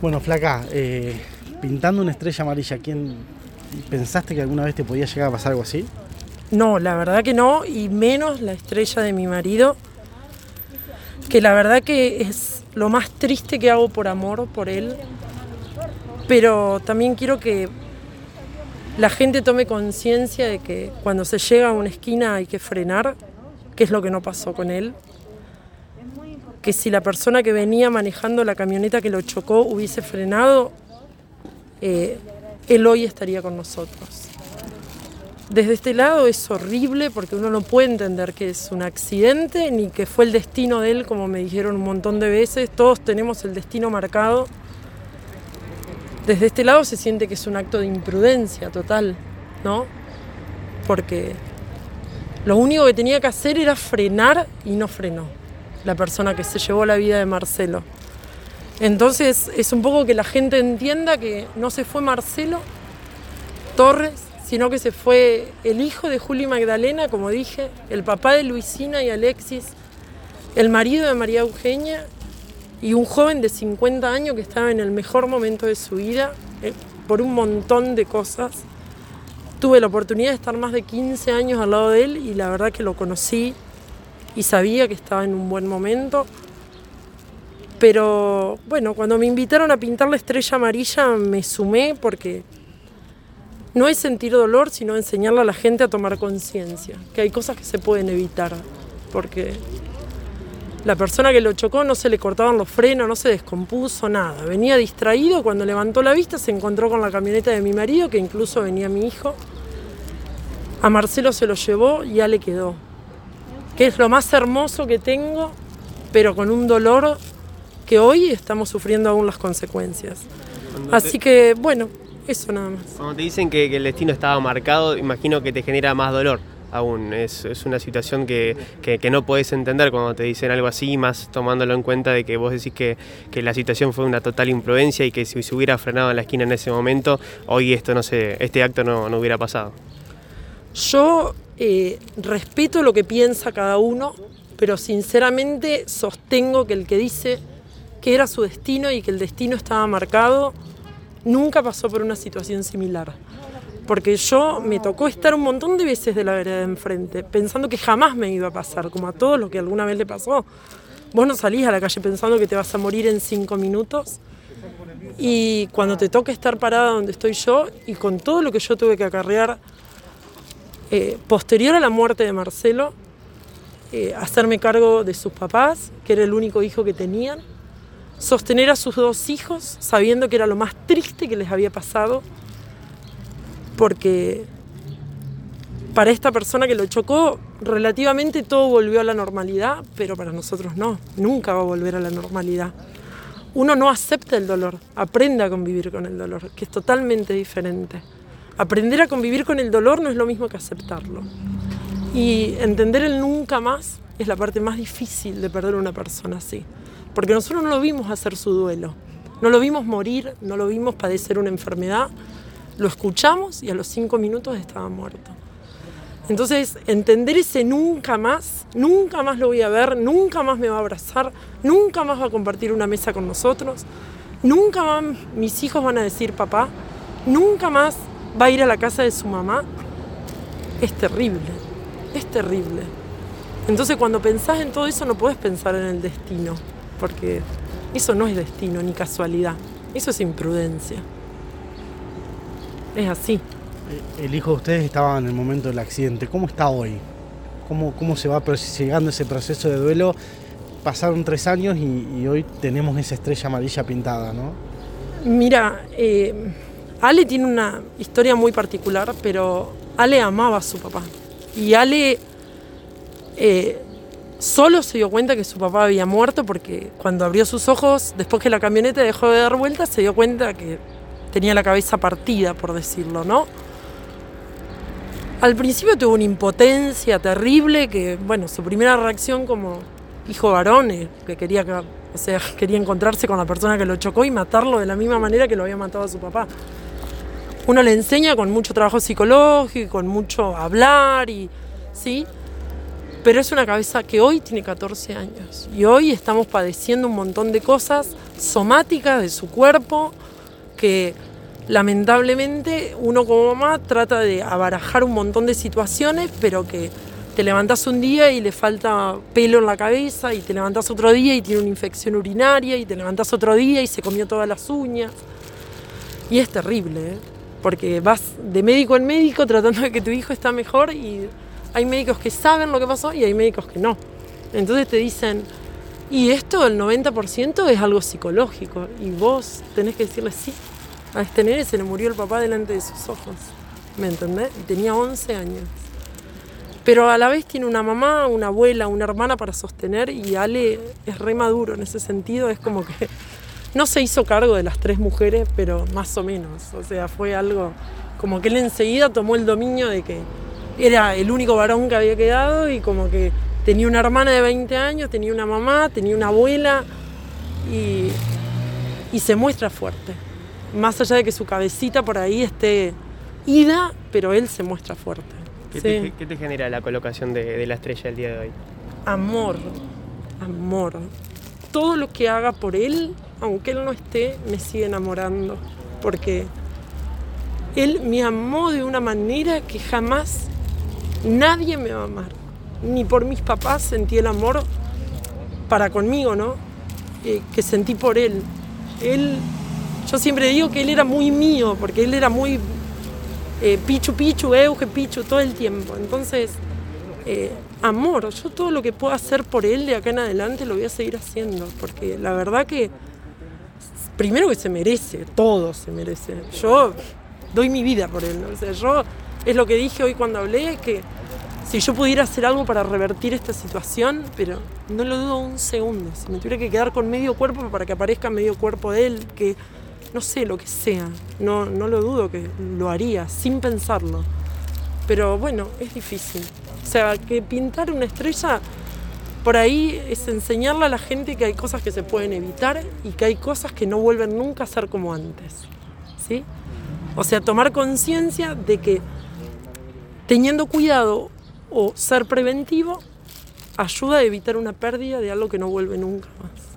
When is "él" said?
14.70-14.96, 24.70-24.94, 32.68-32.86, 40.92-41.06, 82.04-82.16, 348.48-348.56, 364.32-364.48, 372.76-373.14, 373.70-373.84, 377.74-378.00, 388.18-388.42, 389.02-389.38, 390.82-390.90, 392.04-392.14, 399.64-399.86, 408.22-408.44, 419.06-419.26